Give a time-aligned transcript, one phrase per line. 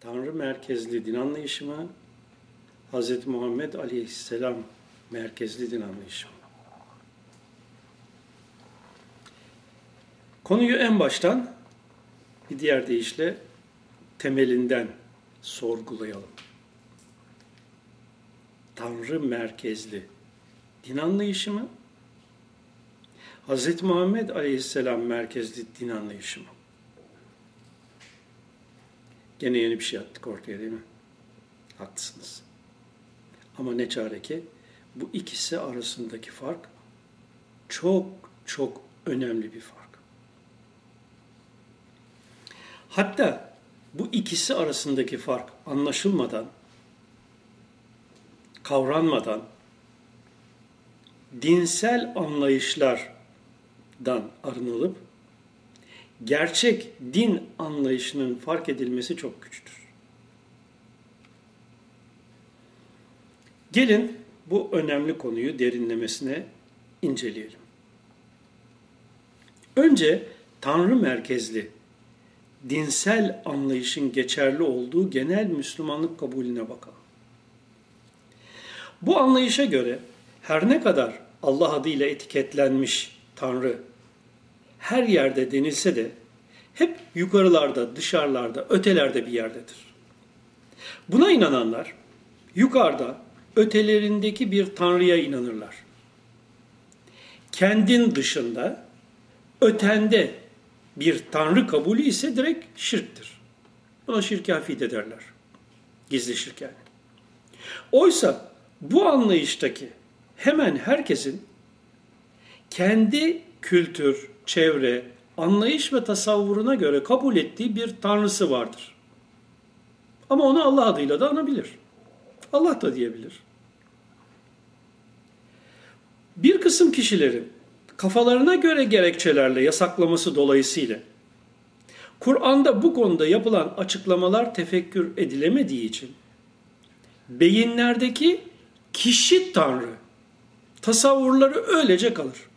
[0.00, 1.88] Tanrı merkezli din anlayışı mı?
[2.92, 3.26] Hz.
[3.26, 4.56] Muhammed Aleyhisselam
[5.10, 6.32] merkezli din anlayışı mı?
[10.44, 11.50] Konuyu en baştan
[12.50, 13.36] bir diğer deyişle
[14.18, 14.88] temelinden
[15.42, 16.30] sorgulayalım.
[18.76, 20.02] Tanrı merkezli
[20.84, 21.68] din anlayışı mı?
[23.48, 23.82] Hz.
[23.82, 26.46] Muhammed Aleyhisselam merkezli din anlayışı mı?
[29.40, 30.82] Gene yeni bir şey attık ortaya değil mi?
[31.78, 32.42] Haklısınız.
[33.58, 34.42] Ama ne çare ki
[34.94, 36.68] bu ikisi arasındaki fark
[37.68, 38.06] çok
[38.46, 39.90] çok önemli bir fark.
[42.88, 43.54] Hatta
[43.94, 46.46] bu ikisi arasındaki fark anlaşılmadan,
[48.62, 49.42] kavranmadan,
[51.42, 54.96] dinsel anlayışlardan arınılıp
[56.24, 59.80] gerçek din anlayışının fark edilmesi çok güçtür.
[63.72, 66.46] Gelin bu önemli konuyu derinlemesine
[67.02, 67.58] inceleyelim.
[69.76, 70.26] Önce
[70.60, 71.70] Tanrı merkezli
[72.68, 76.98] dinsel anlayışın geçerli olduğu genel Müslümanlık kabulüne bakalım.
[79.02, 79.98] Bu anlayışa göre
[80.42, 83.78] her ne kadar Allah adıyla etiketlenmiş Tanrı
[84.80, 86.10] her yerde denilse de
[86.74, 89.76] hep yukarılarda, dışarılarda, ötelerde bir yerdedir.
[91.08, 91.94] Buna inananlar
[92.54, 93.16] yukarıda,
[93.56, 95.74] ötelerindeki bir Tanrı'ya inanırlar.
[97.52, 98.86] Kendin dışında,
[99.60, 100.34] ötende
[100.96, 103.40] bir Tanrı kabulü ise direkt şirktir.
[104.06, 105.18] Buna şirk hafif ederler.
[106.10, 106.72] Gizli şirk yani.
[107.92, 109.88] Oysa bu anlayıştaki
[110.36, 111.42] hemen herkesin
[112.70, 115.02] kendi kültür, çevre,
[115.36, 118.94] anlayış ve tasavvuruna göre kabul ettiği bir tanrısı vardır.
[120.30, 121.66] Ama onu Allah adıyla da anabilir.
[122.52, 123.32] Allah da diyebilir.
[126.36, 127.52] Bir kısım kişilerin
[127.96, 130.98] kafalarına göre gerekçelerle yasaklaması dolayısıyla
[132.20, 136.10] Kur'an'da bu konuda yapılan açıklamalar tefekkür edilemediği için
[137.28, 138.40] beyinlerdeki
[138.92, 139.88] kişi tanrı
[140.82, 142.49] tasavvurları öylece kalır.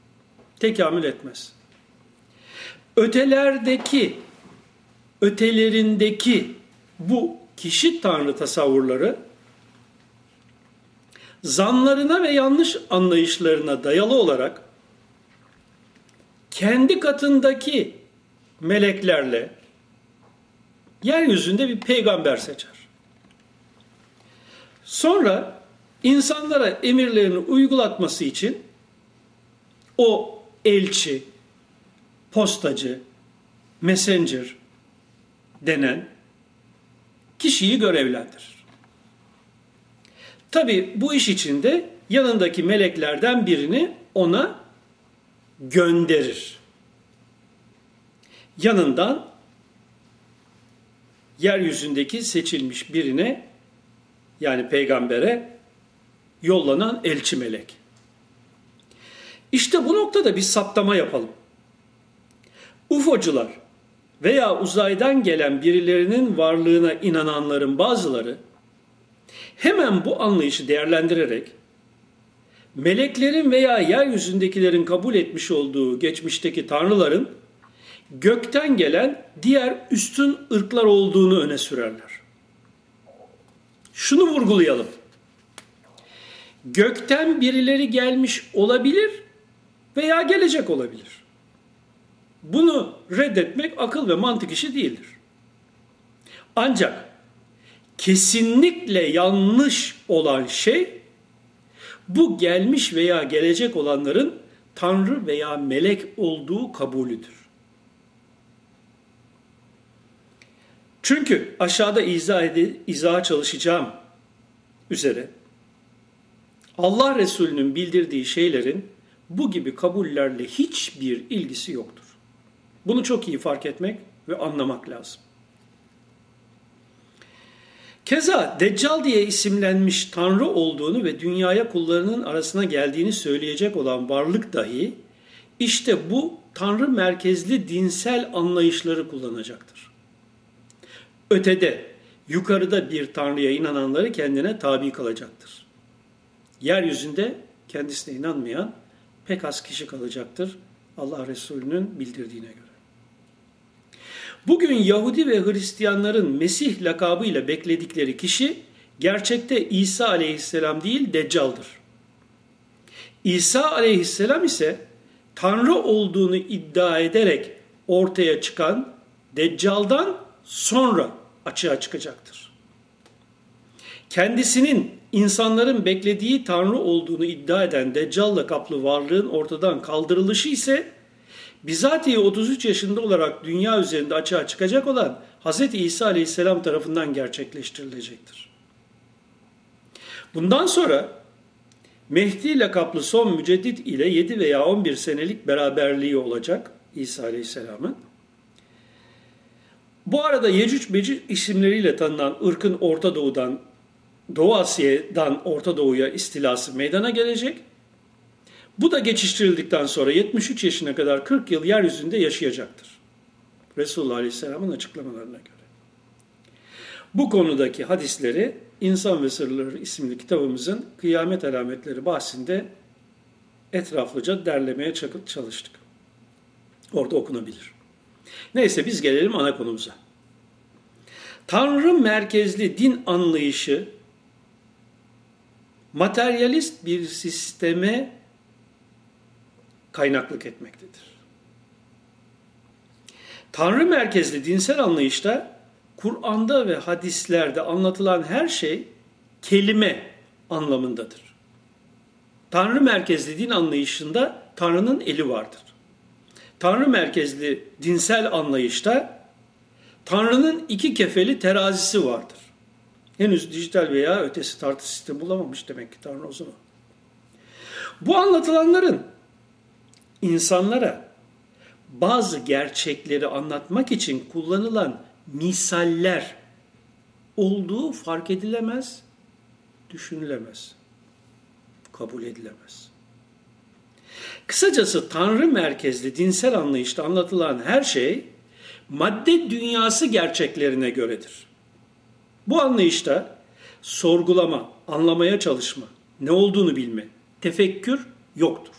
[0.64, 1.54] Tekamül etmez
[2.96, 4.20] ötelerdeki,
[5.22, 6.56] ötelerindeki
[7.00, 9.16] bu kişi tanrı tasavvurları
[11.44, 14.62] zanlarına ve yanlış anlayışlarına dayalı olarak
[16.52, 17.96] kendi katındaki
[18.60, 19.50] meleklerle
[21.04, 22.72] yeryüzünde bir peygamber seçer.
[24.86, 25.62] Sonra
[26.04, 28.64] insanlara emirlerini uygulatması için
[29.98, 31.24] o elçi,
[32.32, 33.00] postacı,
[33.82, 34.56] messenger
[35.62, 36.06] denen
[37.40, 38.54] kişiyi görevlendirir.
[40.52, 44.60] Tabi bu iş içinde yanındaki meleklerden birini ona
[45.60, 46.58] gönderir.
[48.58, 49.28] Yanından
[51.40, 53.48] yeryüzündeki seçilmiş birine
[54.42, 55.58] yani peygambere
[56.42, 57.76] yollanan elçi melek.
[59.54, 61.30] İşte bu noktada bir saptama yapalım.
[62.90, 63.48] UFO'cular
[64.24, 68.38] veya uzaydan gelen birilerinin varlığına inananların bazıları
[69.56, 71.52] hemen bu anlayışı değerlendirerek
[72.76, 77.30] meleklerin veya yeryüzündekilerin kabul etmiş olduğu geçmişteki tanrıların
[78.12, 82.12] gökten gelen diğer üstün ırklar olduğunu öne sürerler.
[83.94, 84.88] Şunu vurgulayalım.
[86.66, 89.23] Gökten birileri gelmiş olabilir
[89.98, 91.24] veya gelecek olabilir.
[92.44, 95.06] Bunu reddetmek akıl ve mantık işi değildir.
[96.56, 97.10] Ancak
[97.98, 101.02] kesinlikle yanlış olan şey
[102.08, 104.40] bu gelmiş veya gelecek olanların
[104.76, 107.44] tanrı veya melek olduğu kabulüdür.
[111.02, 113.90] Çünkü aşağıda izah, edi, izaha çalışacağım
[114.90, 115.28] üzere
[116.78, 118.93] Allah Resulü'nün bildirdiği şeylerin
[119.38, 122.04] bu gibi kabullerle hiçbir ilgisi yoktur.
[122.86, 124.00] Bunu çok iyi fark etmek
[124.30, 125.22] ve anlamak lazım.
[128.06, 134.94] Keza Deccal diye isimlenmiş Tanrı olduğunu ve dünyaya kullarının arasına geldiğini söyleyecek olan varlık dahi
[135.60, 139.92] işte bu Tanrı merkezli dinsel anlayışları kullanacaktır.
[141.30, 141.86] Ötede,
[142.28, 145.66] yukarıda bir Tanrı'ya inananları kendine tabi kalacaktır.
[146.62, 147.36] Yeryüzünde
[147.68, 148.74] kendisine inanmayan
[149.28, 150.58] pek az kişi kalacaktır
[150.98, 152.74] Allah Resulü'nün bildirdiğine göre.
[154.48, 158.60] Bugün Yahudi ve Hristiyanların Mesih lakabıyla bekledikleri kişi
[159.00, 161.68] gerçekte İsa aleyhisselam değil Deccal'dır.
[163.24, 164.80] İsa aleyhisselam ise
[165.36, 167.52] Tanrı olduğunu iddia ederek
[167.88, 168.94] ortaya çıkan
[169.36, 171.12] Deccal'dan sonra
[171.46, 172.52] açığa çıkacaktır.
[174.10, 180.92] Kendisinin insanların beklediği Tanrı olduğunu iddia eden Deccal'la kaplı varlığın ortadan kaldırılışı ise
[181.64, 185.62] bizatihi 33 yaşında olarak dünya üzerinde açığa çıkacak olan Hz.
[185.74, 188.50] İsa Aleyhisselam tarafından gerçekleştirilecektir.
[190.34, 191.10] Bundan sonra
[192.10, 197.96] Mehdi lakaplı son müceddit ile 7 veya 11 senelik beraberliği olacak İsa Aleyhisselam'ın.
[200.06, 203.60] Bu arada Yecüc Mecüc isimleriyle tanınan ırkın Orta Doğu'dan,
[204.36, 207.58] Doğu Asya'dan Orta Doğu'ya istilası meydana gelecek.
[208.78, 212.90] Bu da geçiştirildikten sonra 73 yaşına kadar 40 yıl yeryüzünde yaşayacaktır.
[213.78, 215.64] Resulullah Aleyhisselam'ın açıklamalarına göre.
[217.14, 222.66] Bu konudaki hadisleri İnsan ve Sırları isimli kitabımızın kıyamet alametleri bahsinde
[223.74, 224.94] etraflıca derlemeye
[225.26, 225.72] çalıştık.
[226.94, 227.72] Orada okunabilir.
[228.56, 229.96] Neyse biz gelelim ana konumuza.
[231.48, 233.90] Tanrı merkezli din anlayışı
[235.94, 238.12] materyalist bir sisteme
[239.92, 241.02] kaynaklık etmektedir.
[243.52, 245.60] Tanrı merkezli dinsel anlayışta
[245.98, 248.88] Kur'an'da ve hadislerde anlatılan her şey
[249.42, 250.04] kelime
[250.50, 251.22] anlamındadır.
[252.52, 255.62] Tanrı merkezli din anlayışında Tanrı'nın eli vardır.
[256.60, 259.24] Tanrı merkezli dinsel anlayışta
[260.06, 262.38] Tanrı'nın iki kefeli terazisi vardır.
[263.18, 266.54] Henüz dijital veya ötesi tartı sistemi bulamamış demek ki Tanrı o zaman.
[268.02, 269.04] Bu anlatılanların
[270.22, 271.14] insanlara
[271.90, 276.36] bazı gerçekleri anlatmak için kullanılan misaller
[277.38, 279.02] olduğu fark edilemez,
[279.90, 280.76] düşünülemez,
[281.92, 282.90] kabul edilemez.
[284.48, 288.26] Kısacası Tanrı merkezli dinsel anlayışta anlatılan her şey
[288.90, 291.53] madde dünyası gerçeklerine göredir.
[292.48, 293.38] Bu anlayışta
[293.82, 295.86] sorgulama, anlamaya çalışma,
[296.22, 297.08] ne olduğunu bilme,
[297.42, 298.74] tefekkür yoktur.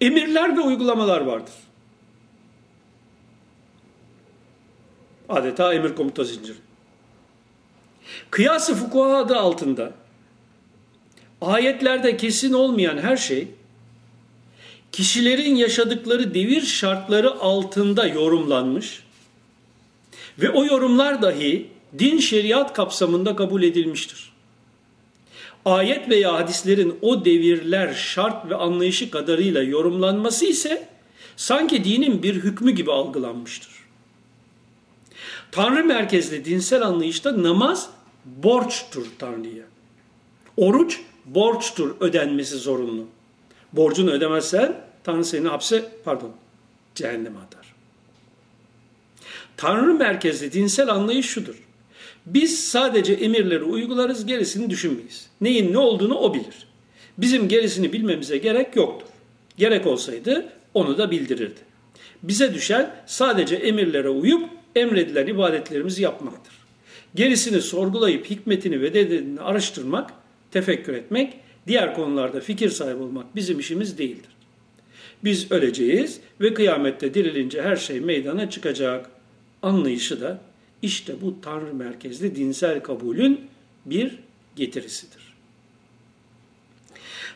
[0.00, 1.54] Emirler ve uygulamalar vardır.
[5.28, 6.56] Adeta emir komuta zinciri.
[8.30, 9.92] Kıyası fukuha adı altında
[11.40, 13.48] ayetlerde kesin olmayan her şey
[14.92, 19.02] kişilerin yaşadıkları devir şartları altında yorumlanmış
[20.38, 21.68] ve o yorumlar dahi
[21.98, 24.32] din şeriat kapsamında kabul edilmiştir.
[25.64, 30.88] Ayet veya hadislerin o devirler şart ve anlayışı kadarıyla yorumlanması ise
[31.36, 33.70] sanki dinin bir hükmü gibi algılanmıştır.
[35.52, 37.90] Tanrı merkezli dinsel anlayışta namaz
[38.24, 39.64] borçtur Tanrı'ya.
[40.56, 43.06] Oruç borçtur ödenmesi zorunlu.
[43.72, 46.32] Borcunu ödemezsen Tanrı seni hapse pardon
[46.94, 47.74] cehenneme atar.
[49.56, 51.69] Tanrı merkezli dinsel anlayış şudur.
[52.26, 55.26] Biz sadece emirleri uygularız gerisini düşünmeyiz.
[55.40, 56.66] Neyin ne olduğunu o bilir.
[57.18, 59.08] Bizim gerisini bilmemize gerek yoktur.
[59.56, 61.60] Gerek olsaydı onu da bildirirdi.
[62.22, 66.54] Bize düşen sadece emirlere uyup emredilen ibadetlerimizi yapmaktır.
[67.14, 70.10] Gerisini sorgulayıp hikmetini ve nedenini araştırmak,
[70.50, 71.34] tefekkür etmek,
[71.66, 74.30] diğer konularda fikir sahibi olmak bizim işimiz değildir.
[75.24, 79.10] Biz öleceğiz ve kıyamette dirilince her şey meydana çıkacak
[79.62, 80.40] anlayışı da
[80.82, 83.40] işte bu Tanrı merkezli dinsel kabulün
[83.86, 84.18] bir
[84.56, 85.30] getirisidir.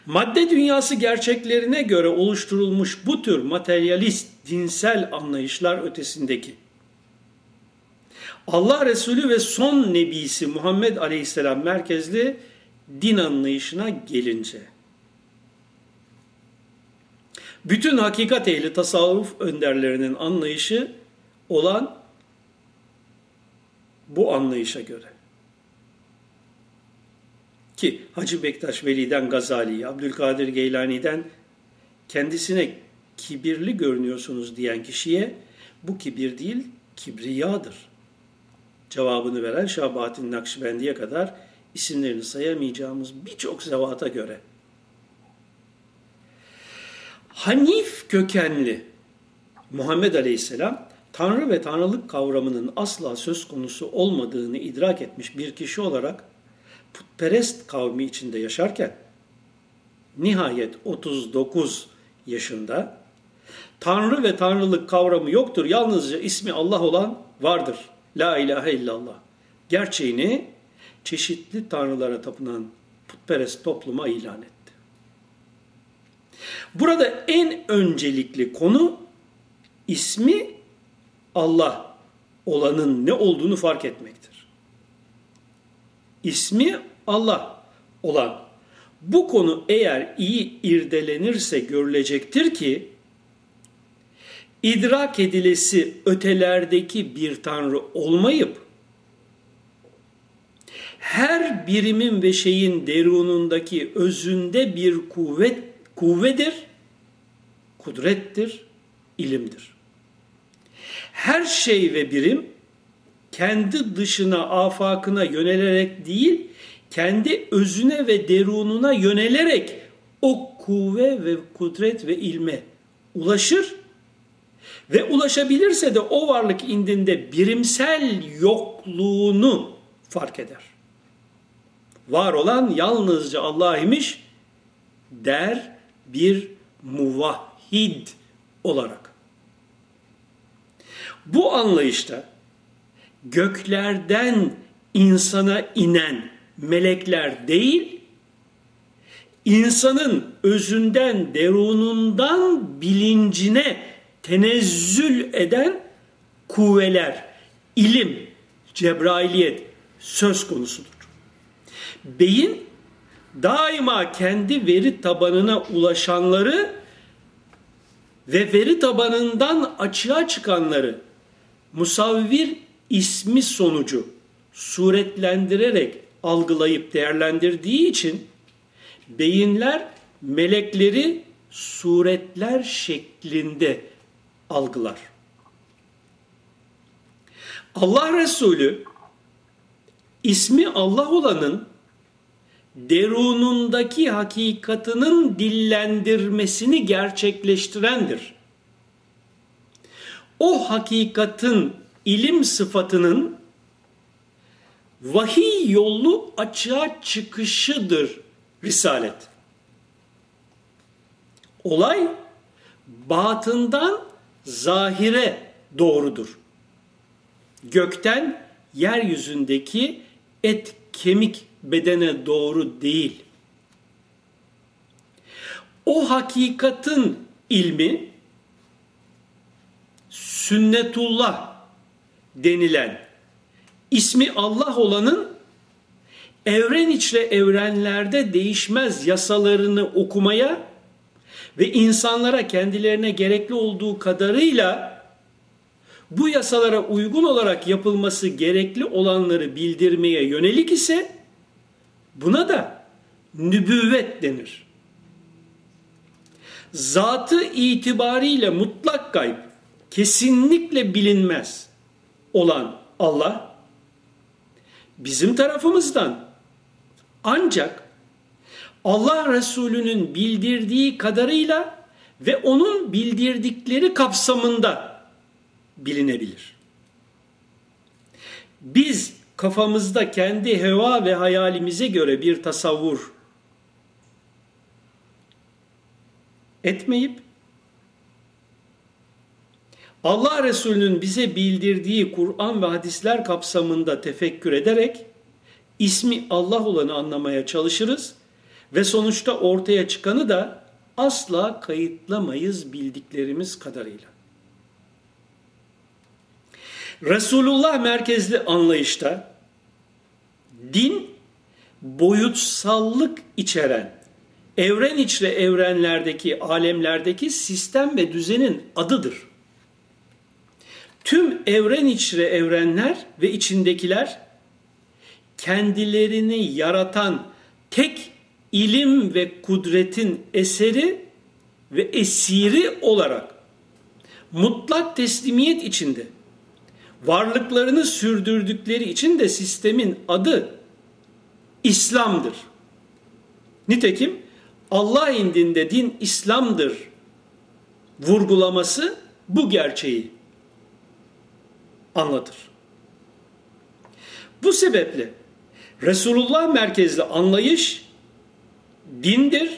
[0.07, 6.55] Madde dünyası gerçeklerine göre oluşturulmuş bu tür materyalist dinsel anlayışlar ötesindeki
[8.47, 12.37] Allah Resulü ve son nebisi Muhammed Aleyhisselam merkezli
[13.01, 14.61] din anlayışına gelince
[17.65, 20.93] bütün hakikat ehli tasavvuf önderlerinin anlayışı
[21.49, 22.04] olan
[24.09, 25.07] bu anlayışa göre.
[27.77, 31.25] Ki Hacı Bektaş Veli'den Gazali'ye, Abdülkadir Geylani'den
[32.09, 32.75] kendisine
[33.17, 35.35] kibirli görünüyorsunuz diyen kişiye
[35.83, 37.75] bu kibir değil kibriyadır.
[38.91, 41.35] Cevabını veren Şabahattin Nakşibendi'ye kadar
[41.75, 44.41] isimlerini sayamayacağımız birçok zevata göre.
[47.29, 48.85] Hanif kökenli
[49.71, 56.25] Muhammed Aleyhisselam Tanrı ve Tanrılık kavramının asla söz konusu olmadığını idrak etmiş bir kişi olarak
[56.95, 58.97] putperest kavmi içinde yaşarken
[60.19, 61.87] nihayet 39
[62.27, 62.99] yaşında
[63.81, 65.65] Tanrı ve tanrılık kavramı yoktur.
[65.65, 67.77] Yalnızca ismi Allah olan vardır.
[68.17, 69.15] La ilahe illallah.
[69.69, 70.47] Gerçeğini
[71.05, 72.67] çeşitli tanrılara tapınan
[73.09, 74.73] putperest topluma ilan etti.
[76.75, 79.01] Burada en öncelikli konu
[79.89, 80.51] ismi
[81.35, 81.97] Allah
[82.47, 84.47] olanın ne olduğunu fark etmektir.
[86.25, 87.65] İsmi Allah
[88.03, 88.45] olan
[89.03, 92.89] bu konu eğer iyi irdelenirse görülecektir ki
[94.63, 98.65] idrak edilesi ötelerdeki bir tanrı olmayıp
[100.99, 105.59] her birimin ve şeyin derunundaki özünde bir kuvvet
[105.97, 106.55] kuvvedir,
[107.79, 108.61] kudrettir,
[109.19, 109.74] ilimdir.
[111.15, 112.47] Her şey ve birim
[113.33, 116.47] kendi dışına, afakına yönelerek değil,
[116.91, 119.77] kendi özüne ve derununa yönelerek
[120.23, 122.63] o kuvve ve kudret ve ilme
[123.15, 123.75] ulaşır
[124.91, 129.71] ve ulaşabilirse de o varlık indinde birimsel yokluğunu
[130.09, 130.63] fark eder.
[132.09, 134.25] Var olan yalnızca Allah imiş
[135.11, 136.49] der bir
[136.83, 138.07] muvahhid
[138.65, 139.14] olarak.
[141.27, 142.25] Bu anlayışta
[143.25, 144.53] göklerden
[144.95, 148.01] insana inen melekler değil,
[149.45, 153.83] insanın özünden, derunundan bilincine
[154.23, 155.81] tenezzül eden
[156.49, 157.25] kuvveler,
[157.77, 158.31] ilim,
[158.75, 159.63] cebrailiyet
[159.99, 160.89] söz konusudur.
[162.05, 162.65] Beyin
[163.43, 166.73] daima kendi veri tabanına ulaşanları
[168.29, 171.01] ve veri tabanından açığa çıkanları
[171.75, 172.57] musavvir
[172.91, 174.07] ismi sonucu
[174.53, 178.27] suretlendirerek algılayıp değerlendirdiği için
[179.09, 179.89] beyinler
[180.23, 183.81] melekleri suretler şeklinde
[184.51, 184.99] algılar.
[187.75, 188.85] Allah Resulü
[190.23, 191.69] ismi Allah olanın
[192.75, 198.34] derunundaki hakikatının dillendirmesini gerçekleştirendir.
[200.41, 201.73] O hakikatin
[202.05, 203.37] ilim sıfatının
[205.03, 208.21] vahiy yolu açığa çıkışıdır
[208.65, 209.29] Risalet.
[211.65, 212.09] Olay
[213.09, 214.01] batından
[214.45, 216.39] zahire doğrudur.
[217.65, 220.03] Gökten yeryüzündeki
[220.43, 223.23] et kemik bedene doğru değil.
[225.87, 227.19] O hakikatin
[227.51, 228.14] ilmi
[230.49, 231.55] sünnetullah
[232.35, 233.01] denilen
[233.91, 235.29] ismi Allah olanın
[236.47, 240.63] evren içre evrenlerde değişmez yasalarını okumaya
[241.59, 244.95] ve insanlara kendilerine gerekli olduğu kadarıyla
[246.11, 251.13] bu yasalara uygun olarak yapılması gerekli olanları bildirmeye yönelik ise
[252.15, 252.85] buna da
[253.35, 254.65] nübüvvet denir.
[256.73, 259.37] Zatı itibariyle mutlak gayb,
[259.95, 261.67] kesinlikle bilinmez
[262.33, 263.57] olan Allah
[264.99, 266.29] bizim tarafımızdan
[267.25, 267.89] ancak
[268.85, 271.87] Allah Resulü'nün bildirdiği kadarıyla
[272.21, 275.03] ve onun bildirdikleri kapsamında
[275.77, 276.55] bilinebilir.
[278.61, 283.13] Biz kafamızda kendi heva ve hayalimize göre bir tasavvur
[286.65, 287.24] etmeyip
[290.05, 295.07] Allah Resulü'nün bize bildirdiği Kur'an ve hadisler kapsamında tefekkür ederek
[295.79, 298.15] ismi Allah olanı anlamaya çalışırız
[298.73, 300.65] ve sonuçta ortaya çıkanı da
[300.97, 304.09] asla kayıtlamayız bildiklerimiz kadarıyla.
[307.03, 309.35] Resulullah merkezli anlayışta
[310.73, 311.11] din
[311.83, 313.95] boyutsallık içeren
[314.57, 319.34] evren içre evrenlerdeki alemlerdeki sistem ve düzenin adıdır.
[321.05, 324.19] Tüm evren içre evrenler ve içindekiler
[325.39, 327.27] kendilerini yaratan
[327.71, 328.11] tek
[328.53, 331.05] ilim ve kudretin eseri
[331.73, 333.35] ve esiri olarak
[334.33, 336.07] mutlak teslimiyet içinde
[337.05, 340.59] varlıklarını sürdürdükleri için de sistemin adı
[341.65, 342.35] İslam'dır.
[343.69, 344.23] Nitekim
[344.71, 346.79] Allah indinde din İslam'dır
[348.01, 348.97] vurgulaması
[349.29, 350.11] bu gerçeği
[351.95, 352.37] anlatır.
[354.43, 355.11] Bu sebeple
[355.83, 357.85] Resulullah merkezli anlayış
[359.03, 359.51] dindir.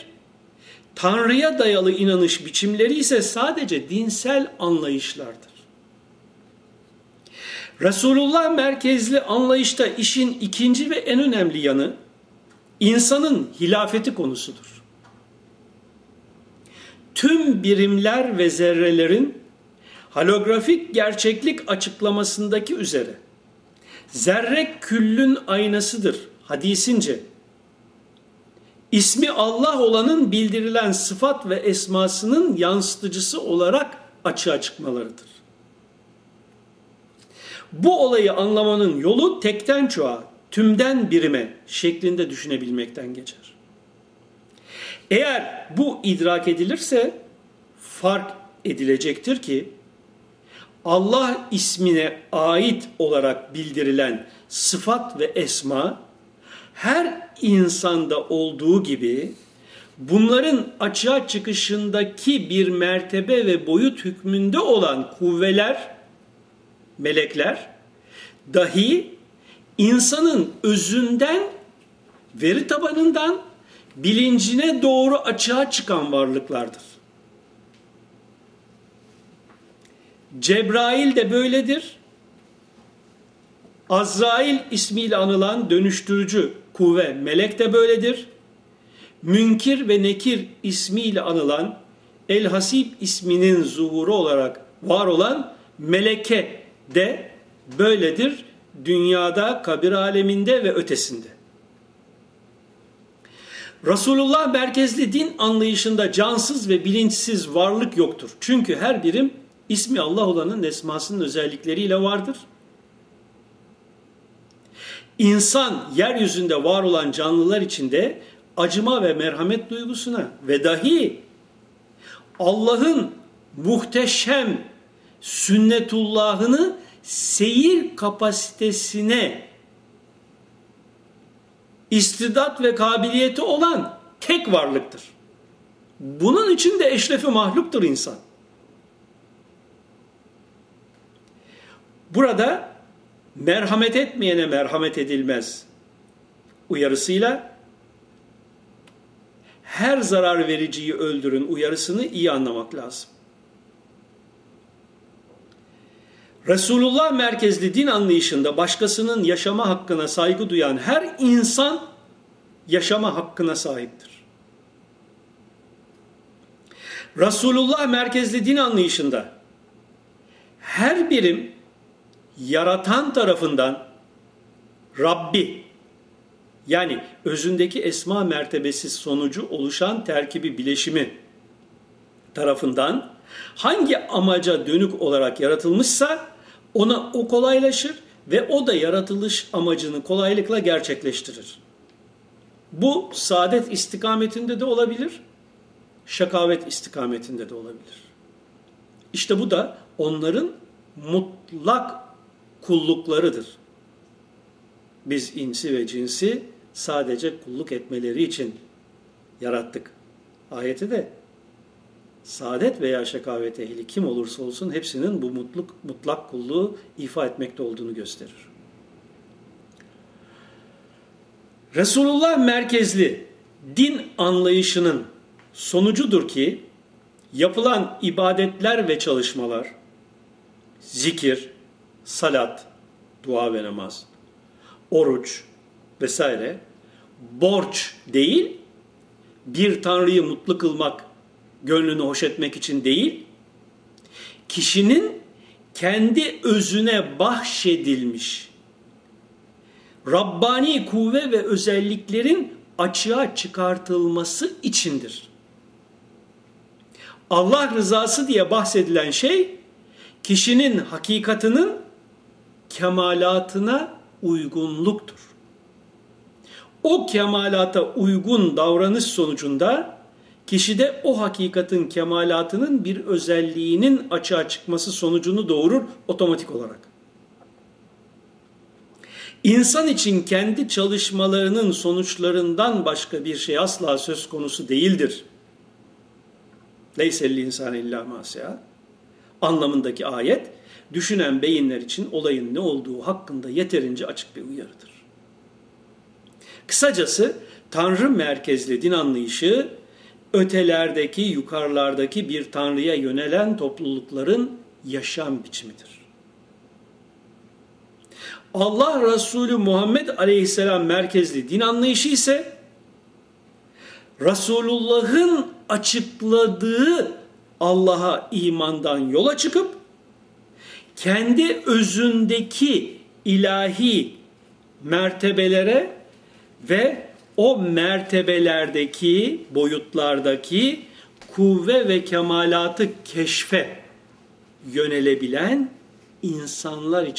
[0.95, 5.57] Tanrı'ya dayalı inanış biçimleri ise sadece dinsel anlayışlardır.
[7.81, 11.95] Resulullah merkezli anlayışta işin ikinci ve en önemli yanı
[12.81, 14.83] insanın hilafeti konusudur.
[17.15, 19.46] Tüm birimler ve zerrelerin
[20.17, 23.15] halografik gerçeklik açıklamasındaki üzere
[24.09, 27.21] zerre küllün aynasıdır hadisince.
[28.93, 35.27] İsmi Allah olanın bildirilen sıfat ve esmasının yansıtıcısı olarak açığa çıkmalarıdır.
[37.73, 43.55] Bu olayı anlamanın yolu tekten çoğa, tümden birime şeklinde düşünebilmekten geçer.
[45.11, 47.19] Eğer bu idrak edilirse
[47.81, 48.33] fark
[48.65, 49.76] edilecektir ki
[50.87, 56.01] Allah ismine ait olarak bildirilen sıfat ve esma
[56.75, 59.33] her insanda olduğu gibi
[59.99, 65.95] bunların açığa çıkışındaki bir mertebe ve boyut hükmünde olan kuvveler,
[66.99, 67.67] melekler
[68.55, 69.15] dahi
[69.79, 71.43] insanın özünden,
[72.35, 73.41] veri tabanından
[73.97, 76.96] bilincine doğru açığa çıkan varlıklardır.
[80.39, 81.97] Cebrail de böyledir.
[83.89, 88.27] Azrail ismiyle anılan dönüştürücü kuvve melek de böyledir.
[89.23, 91.79] Münkir ve Nekir ismiyle anılan
[92.29, 96.61] El Hasib isminin zuhuru olarak var olan meleke
[96.95, 97.31] de
[97.79, 98.45] böyledir
[98.85, 101.27] dünyada, kabir aleminde ve ötesinde.
[103.87, 108.31] Resulullah merkezli din anlayışında cansız ve bilinçsiz varlık yoktur.
[108.41, 109.33] Çünkü her birim
[109.69, 112.37] ismi Allah olanın esmasının özellikleriyle vardır.
[115.19, 118.23] İnsan yeryüzünde var olan canlılar içinde
[118.57, 121.21] acıma ve merhamet duygusuna ve dahi
[122.39, 123.11] Allah'ın
[123.57, 124.65] muhteşem
[125.21, 129.49] sünnetullahını seyir kapasitesine
[131.91, 135.03] istidat ve kabiliyeti olan tek varlıktır.
[136.01, 138.15] Bunun için de eşrefi mahluktur insan.
[142.11, 142.77] Burada
[143.35, 145.67] merhamet etmeyene merhamet edilmez
[146.69, 147.57] uyarısıyla
[149.63, 153.11] her zarar vericiyi öldürün uyarısını iyi anlamak lazım.
[156.49, 161.87] Resulullah merkezli din anlayışında başkasının yaşama hakkına saygı duyan her insan
[162.69, 164.11] yaşama hakkına sahiptir.
[167.19, 169.33] Resulullah merkezli din anlayışında
[170.61, 171.56] her birim
[172.39, 173.87] yaratan tarafından
[174.99, 175.65] Rabbi
[176.67, 181.11] yani özündeki esma mertebesi sonucu oluşan terkibi bileşimi
[182.35, 183.11] tarafından
[183.57, 186.27] hangi amaca dönük olarak yaratılmışsa
[186.75, 187.95] ona o kolaylaşır
[188.29, 191.59] ve o da yaratılış amacını kolaylıkla gerçekleştirir.
[192.73, 195.21] Bu saadet istikametinde de olabilir,
[196.07, 198.03] şakavet istikametinde de olabilir.
[199.13, 200.53] İşte bu da onların
[200.97, 202.06] mutlak
[202.67, 203.47] kulluklarıdır.
[205.07, 208.55] Biz insi ve cinsi sadece kulluk etmeleri için
[209.41, 209.91] yarattık.
[210.51, 211.09] Ayeti de
[212.25, 217.95] saadet veya şekavet ehli kim olursa olsun hepsinin bu mutluk, mutlak kulluğu ifa etmekte olduğunu
[217.95, 218.49] gösterir.
[221.75, 223.27] Resulullah merkezli
[223.77, 225.05] din anlayışının
[225.53, 226.63] sonucudur ki
[227.33, 229.75] yapılan ibadetler ve çalışmalar,
[230.81, 231.56] zikir,
[232.07, 232.67] salat,
[233.23, 234.07] dua ve namaz,
[234.91, 235.45] oruç
[236.03, 236.61] vesaire
[237.33, 238.57] borç değil,
[239.47, 241.05] bir tanrıyı mutlu kılmak,
[241.63, 243.25] gönlünü hoş etmek için değil,
[244.49, 245.23] kişinin
[245.75, 248.49] kendi özüne bahşedilmiş
[250.07, 255.29] Rabbani kuvve ve özelliklerin açığa çıkartılması içindir.
[257.31, 259.57] Allah rızası diye bahsedilen şey
[260.23, 261.86] kişinin hakikatının
[262.79, 265.19] kemalatına uygunluktur.
[266.83, 269.99] O kemalata uygun davranış sonucunda
[270.47, 276.79] kişide o hakikatin kemalatının bir özelliğinin açığa çıkması sonucunu doğurur otomatik olarak.
[279.45, 285.25] İnsan için kendi çalışmalarının sonuçlarından başka bir şey asla söz konusu değildir.
[286.99, 288.63] Leyselli insan illa masya
[289.43, 290.56] anlamındaki ayet
[290.93, 294.91] düşünen beyinler için olayın ne olduğu hakkında yeterince açık bir uyarıdır.
[296.67, 297.37] Kısacası
[297.71, 299.69] Tanrı merkezli din anlayışı
[300.33, 304.51] ötelerdeki, yukarılardaki bir tanrıya yönelen toplulukların
[304.85, 305.97] yaşam biçimidir.
[308.55, 312.57] Allah Resulü Muhammed Aleyhisselam merkezli din anlayışı ise
[314.21, 317.13] Resulullah'ın açıkladığı
[317.61, 319.76] Allah'a imandan yola çıkıp
[320.97, 324.15] kendi özündeki ilahi
[324.85, 325.91] mertebelere
[326.71, 327.07] ve
[327.37, 330.81] o mertebelerdeki boyutlardaki
[331.35, 333.81] kuvve ve kemalatı keşfe
[334.73, 335.71] yönelebilen
[336.23, 337.15] insanlar için